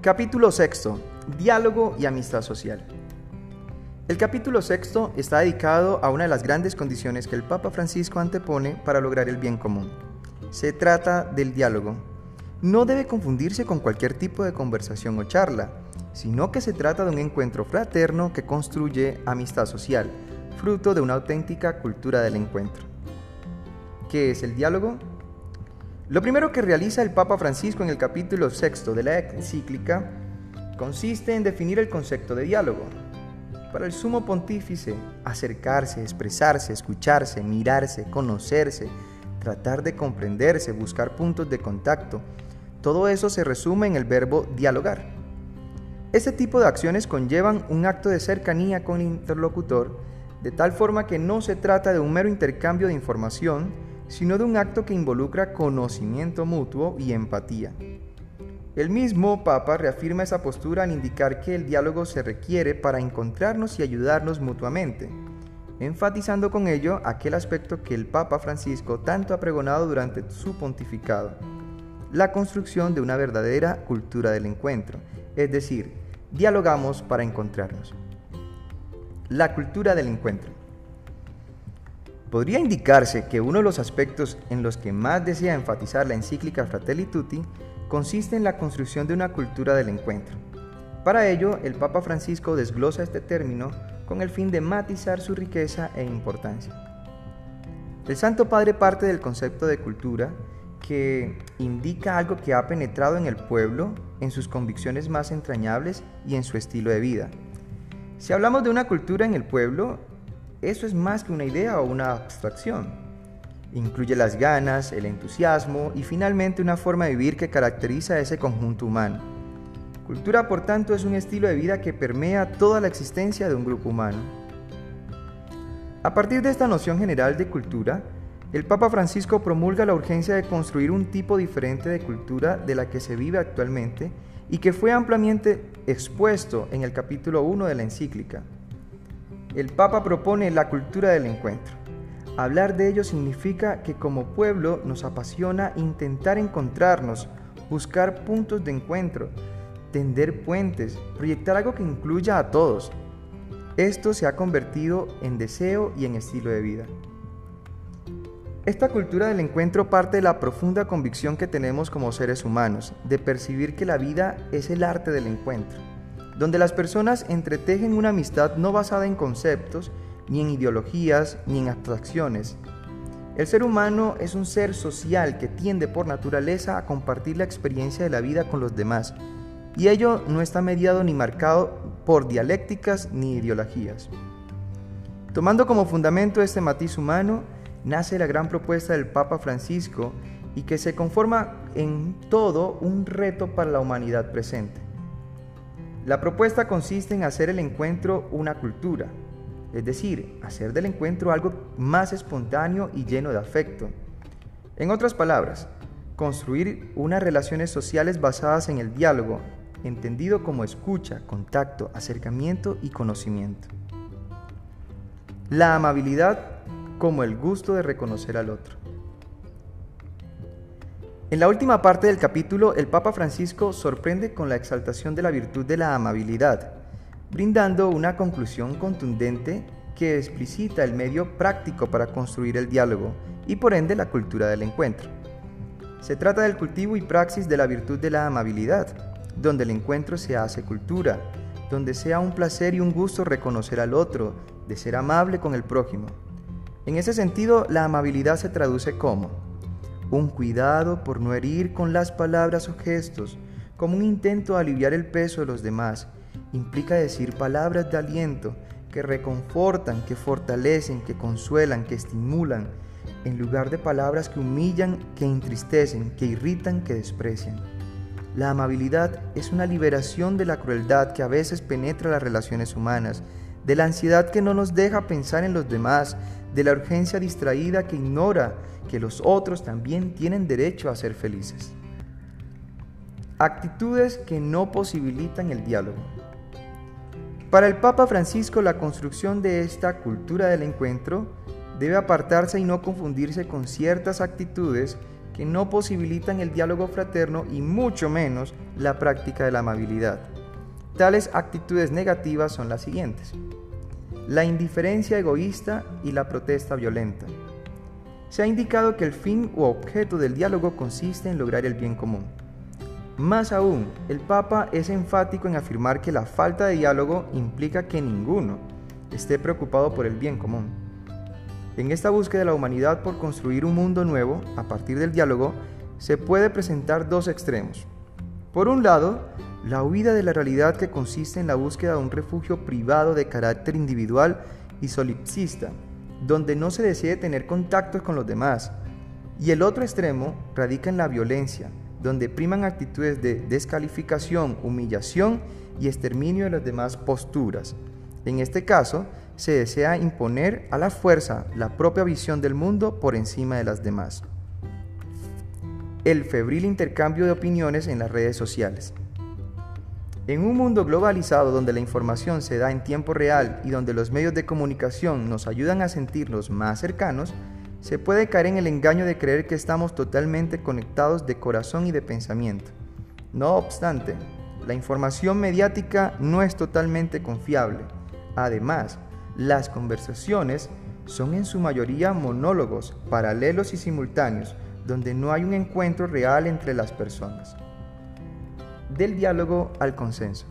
[0.00, 1.00] Capítulo sexto.
[1.38, 2.86] Diálogo y amistad social.
[4.06, 8.20] El capítulo sexto está dedicado a una de las grandes condiciones que el Papa Francisco
[8.20, 9.90] antepone para lograr el bien común.
[10.50, 11.96] Se trata del diálogo.
[12.62, 15.72] No debe confundirse con cualquier tipo de conversación o charla,
[16.12, 20.08] sino que se trata de un encuentro fraterno que construye amistad social,
[20.58, 22.84] fruto de una auténtica cultura del encuentro.
[24.08, 24.96] ¿Qué es el diálogo?
[26.10, 30.10] Lo primero que realiza el Papa Francisco en el capítulo sexto de la encíclica
[30.78, 32.84] consiste en definir el concepto de diálogo.
[33.74, 34.94] Para el sumo pontífice,
[35.26, 38.88] acercarse, expresarse, escucharse, mirarse, conocerse,
[39.38, 42.22] tratar de comprenderse, buscar puntos de contacto,
[42.80, 45.10] todo eso se resume en el verbo dialogar.
[46.14, 50.00] Este tipo de acciones conllevan un acto de cercanía con el interlocutor,
[50.42, 54.44] de tal forma que no se trata de un mero intercambio de información, sino de
[54.44, 57.72] un acto que involucra conocimiento mutuo y empatía.
[58.74, 63.78] El mismo Papa reafirma esa postura al indicar que el diálogo se requiere para encontrarnos
[63.78, 65.10] y ayudarnos mutuamente,
[65.80, 71.36] enfatizando con ello aquel aspecto que el Papa Francisco tanto ha pregonado durante su pontificado,
[72.12, 74.98] la construcción de una verdadera cultura del encuentro,
[75.36, 75.92] es decir,
[76.30, 77.94] dialogamos para encontrarnos.
[79.28, 80.57] La cultura del encuentro.
[82.30, 86.66] Podría indicarse que uno de los aspectos en los que más desea enfatizar la encíclica
[86.66, 87.40] Fratelli Tutti
[87.88, 90.36] consiste en la construcción de una cultura del encuentro.
[91.04, 93.70] Para ello, el Papa Francisco desglosa este término
[94.04, 96.74] con el fin de matizar su riqueza e importancia.
[98.06, 100.30] El Santo Padre parte del concepto de cultura
[100.86, 106.34] que indica algo que ha penetrado en el pueblo, en sus convicciones más entrañables y
[106.34, 107.30] en su estilo de vida.
[108.18, 109.98] Si hablamos de una cultura en el pueblo,
[110.60, 112.88] eso es más que una idea o una abstracción.
[113.72, 118.38] Incluye las ganas, el entusiasmo y finalmente una forma de vivir que caracteriza a ese
[118.38, 119.20] conjunto humano.
[120.04, 123.64] Cultura, por tanto, es un estilo de vida que permea toda la existencia de un
[123.64, 124.18] grupo humano.
[126.02, 128.02] A partir de esta noción general de cultura,
[128.52, 132.88] el Papa Francisco promulga la urgencia de construir un tipo diferente de cultura de la
[132.88, 134.10] que se vive actualmente
[134.48, 138.42] y que fue ampliamente expuesto en el capítulo 1 de la encíclica
[139.54, 141.74] el Papa propone la cultura del encuentro.
[142.36, 147.28] Hablar de ello significa que como pueblo nos apasiona intentar encontrarnos,
[147.68, 149.30] buscar puntos de encuentro,
[149.90, 152.92] tender puentes, proyectar algo que incluya a todos.
[153.76, 156.86] Esto se ha convertido en deseo y en estilo de vida.
[158.66, 163.18] Esta cultura del encuentro parte de la profunda convicción que tenemos como seres humanos, de
[163.18, 165.80] percibir que la vida es el arte del encuentro
[166.38, 169.90] donde las personas entretejen una amistad no basada en conceptos,
[170.28, 172.56] ni en ideologías, ni en abstracciones.
[173.36, 178.04] El ser humano es un ser social que tiende por naturaleza a compartir la experiencia
[178.04, 179.14] de la vida con los demás,
[179.76, 184.08] y ello no está mediado ni marcado por dialécticas ni ideologías.
[185.32, 187.42] Tomando como fundamento este matiz humano,
[187.84, 190.12] nace la gran propuesta del Papa Francisco
[190.54, 194.87] y que se conforma en todo un reto para la humanidad presente.
[196.06, 199.06] La propuesta consiste en hacer el encuentro una cultura,
[199.72, 203.90] es decir, hacer del encuentro algo más espontáneo y lleno de afecto.
[204.76, 205.68] En otras palabras,
[206.16, 209.40] construir unas relaciones sociales basadas en el diálogo,
[209.84, 213.68] entendido como escucha, contacto, acercamiento y conocimiento.
[215.50, 216.38] La amabilidad
[216.98, 218.76] como el gusto de reconocer al otro.
[221.30, 225.30] En la última parte del capítulo, el Papa Francisco sorprende con la exaltación de la
[225.30, 226.72] virtud de la amabilidad,
[227.30, 233.12] brindando una conclusión contundente que explicita el medio práctico para construir el diálogo
[233.46, 235.10] y por ende la cultura del encuentro.
[236.00, 238.86] Se trata del cultivo y praxis de la virtud de la amabilidad,
[239.36, 241.20] donde el encuentro se hace cultura,
[241.70, 244.32] donde sea un placer y un gusto reconocer al otro,
[244.66, 246.06] de ser amable con el prójimo.
[246.86, 249.37] En ese sentido, la amabilidad se traduce como
[250.10, 253.38] un cuidado por no herir con las palabras o gestos,
[253.76, 256.08] como un intento de aliviar el peso de los demás.
[256.52, 258.56] Implica decir palabras de aliento
[258.90, 262.68] que reconfortan, que fortalecen, que consuelan, que estimulan,
[263.24, 267.62] en lugar de palabras que humillan, que entristecen, que irritan, que desprecian.
[268.34, 273.22] La amabilidad es una liberación de la crueldad que a veces penetra las relaciones humanas,
[273.64, 276.16] de la ansiedad que no nos deja pensar en los demás,
[276.54, 278.54] de la urgencia distraída que ignora
[278.88, 281.72] que los otros también tienen derecho a ser felices.
[283.38, 285.98] Actitudes que no posibilitan el diálogo.
[287.50, 291.34] Para el Papa Francisco la construcción de esta cultura del encuentro
[291.78, 294.96] debe apartarse y no confundirse con ciertas actitudes
[295.34, 300.18] que no posibilitan el diálogo fraterno y mucho menos la práctica de la amabilidad.
[300.98, 303.32] Tales actitudes negativas son las siguientes.
[304.26, 307.24] La indiferencia egoísta y la protesta violenta.
[308.30, 311.94] Se ha indicado que el fin u objeto del diálogo consiste en lograr el bien
[311.94, 312.24] común.
[313.16, 318.02] Más aún, el Papa es enfático en afirmar que la falta de diálogo implica que
[318.02, 318.58] ninguno
[319.12, 320.66] esté preocupado por el bien común.
[321.76, 325.54] En esta búsqueda de la humanidad por construir un mundo nuevo, a partir del diálogo,
[325.98, 327.86] se puede presentar dos extremos.
[328.52, 329.20] Por un lado,
[329.64, 333.28] la huida de la realidad que consiste en la búsqueda de un refugio privado de
[333.28, 334.42] carácter individual
[334.80, 335.70] y solipsista,
[336.26, 338.72] donde no se decide tener contactos con los demás.
[339.40, 341.70] Y el otro extremo radica en la violencia,
[342.02, 345.40] donde priman actitudes de descalificación, humillación
[345.80, 347.74] y exterminio de las demás posturas.
[348.24, 349.06] En este caso,
[349.36, 353.82] se desea imponer a la fuerza la propia visión del mundo por encima de las
[353.82, 354.22] demás.
[356.04, 358.94] El febril intercambio de opiniones en las redes sociales.
[360.28, 364.10] En un mundo globalizado donde la información se da en tiempo real y donde los
[364.10, 367.32] medios de comunicación nos ayudan a sentirnos más cercanos,
[367.80, 371.92] se puede caer en el engaño de creer que estamos totalmente conectados de corazón y
[371.92, 372.70] de pensamiento.
[373.32, 374.16] No obstante,
[374.66, 377.86] la información mediática no es totalmente confiable.
[378.36, 378.98] Además,
[379.34, 380.68] las conversaciones
[381.06, 386.74] son en su mayoría monólogos, paralelos y simultáneos, donde no hay un encuentro real entre
[386.74, 387.56] las personas.
[388.88, 390.46] Del diálogo al consenso.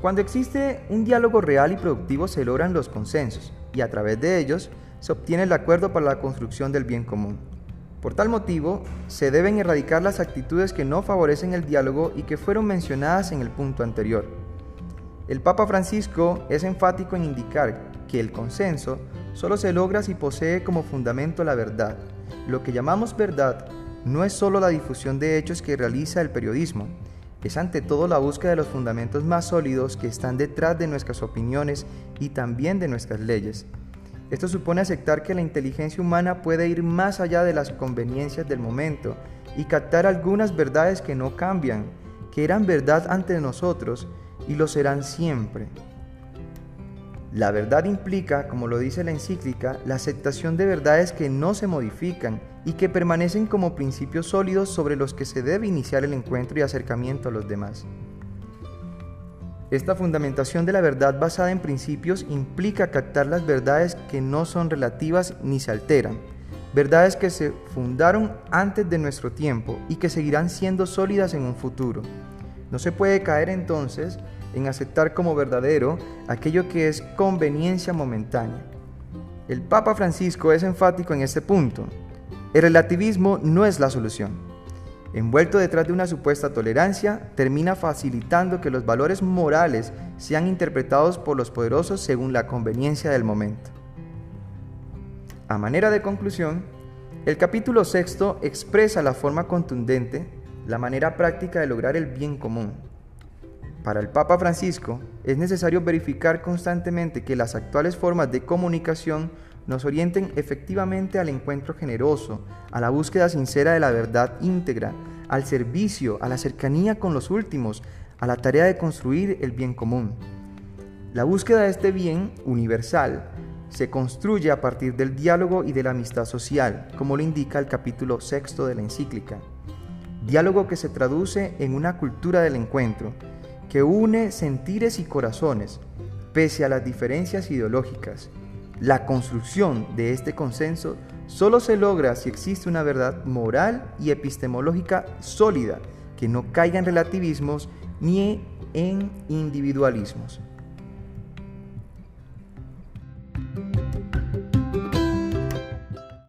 [0.00, 4.38] Cuando existe un diálogo real y productivo se logran los consensos y a través de
[4.38, 4.70] ellos
[5.00, 7.38] se obtiene el acuerdo para la construcción del bien común.
[8.00, 12.36] Por tal motivo, se deben erradicar las actitudes que no favorecen el diálogo y que
[12.36, 14.26] fueron mencionadas en el punto anterior.
[15.26, 18.98] El Papa Francisco es enfático en indicar que el consenso
[19.32, 21.96] solo se logra si posee como fundamento la verdad.
[22.46, 23.66] Lo que llamamos verdad
[24.04, 26.88] no es solo la difusión de hechos que realiza el periodismo,
[27.44, 31.22] es ante todo la búsqueda de los fundamentos más sólidos que están detrás de nuestras
[31.22, 31.84] opiniones
[32.18, 33.66] y también de nuestras leyes.
[34.30, 38.58] Esto supone aceptar que la inteligencia humana puede ir más allá de las conveniencias del
[38.58, 39.14] momento
[39.58, 41.84] y captar algunas verdades que no cambian,
[42.32, 44.08] que eran verdad ante nosotros
[44.48, 45.68] y lo serán siempre.
[47.34, 51.66] La verdad implica, como lo dice la encíclica, la aceptación de verdades que no se
[51.66, 56.56] modifican y que permanecen como principios sólidos sobre los que se debe iniciar el encuentro
[56.56, 57.86] y acercamiento a los demás.
[59.72, 64.70] Esta fundamentación de la verdad basada en principios implica captar las verdades que no son
[64.70, 66.16] relativas ni se alteran,
[66.72, 71.56] verdades que se fundaron antes de nuestro tiempo y que seguirán siendo sólidas en un
[71.56, 72.02] futuro.
[72.70, 74.20] No se puede caer entonces
[74.54, 75.98] en aceptar como verdadero
[76.28, 78.64] aquello que es conveniencia momentánea.
[79.48, 81.86] El Papa Francisco es enfático en este punto.
[82.52, 84.54] El relativismo no es la solución
[85.14, 91.36] envuelto detrás de una supuesta tolerancia, termina facilitando que los valores morales sean interpretados por
[91.36, 93.70] los poderosos según la conveniencia del momento.
[95.46, 96.64] A manera de conclusión,
[97.26, 100.26] el capítulo sexto expresa la forma contundente,
[100.66, 102.72] la manera práctica de lograr el bien común.
[103.84, 109.30] Para el Papa Francisco es necesario verificar constantemente que las actuales formas de comunicación
[109.66, 114.94] nos orienten efectivamente al encuentro generoso, a la búsqueda sincera de la verdad íntegra,
[115.28, 117.82] al servicio, a la cercanía con los últimos,
[118.18, 120.14] a la tarea de construir el bien común.
[121.12, 123.28] La búsqueda de este bien universal
[123.68, 127.66] se construye a partir del diálogo y de la amistad social, como lo indica el
[127.66, 129.40] capítulo sexto de la encíclica.
[130.24, 133.12] Diálogo que se traduce en una cultura del encuentro,
[133.68, 135.80] que une sentires y corazones,
[136.32, 138.30] pese a las diferencias ideológicas,
[138.80, 145.06] la construcción de este consenso solo se logra si existe una verdad moral y epistemológica
[145.20, 145.78] sólida
[146.16, 147.68] que no caiga en relativismos
[148.00, 148.44] ni
[148.74, 150.40] en individualismos.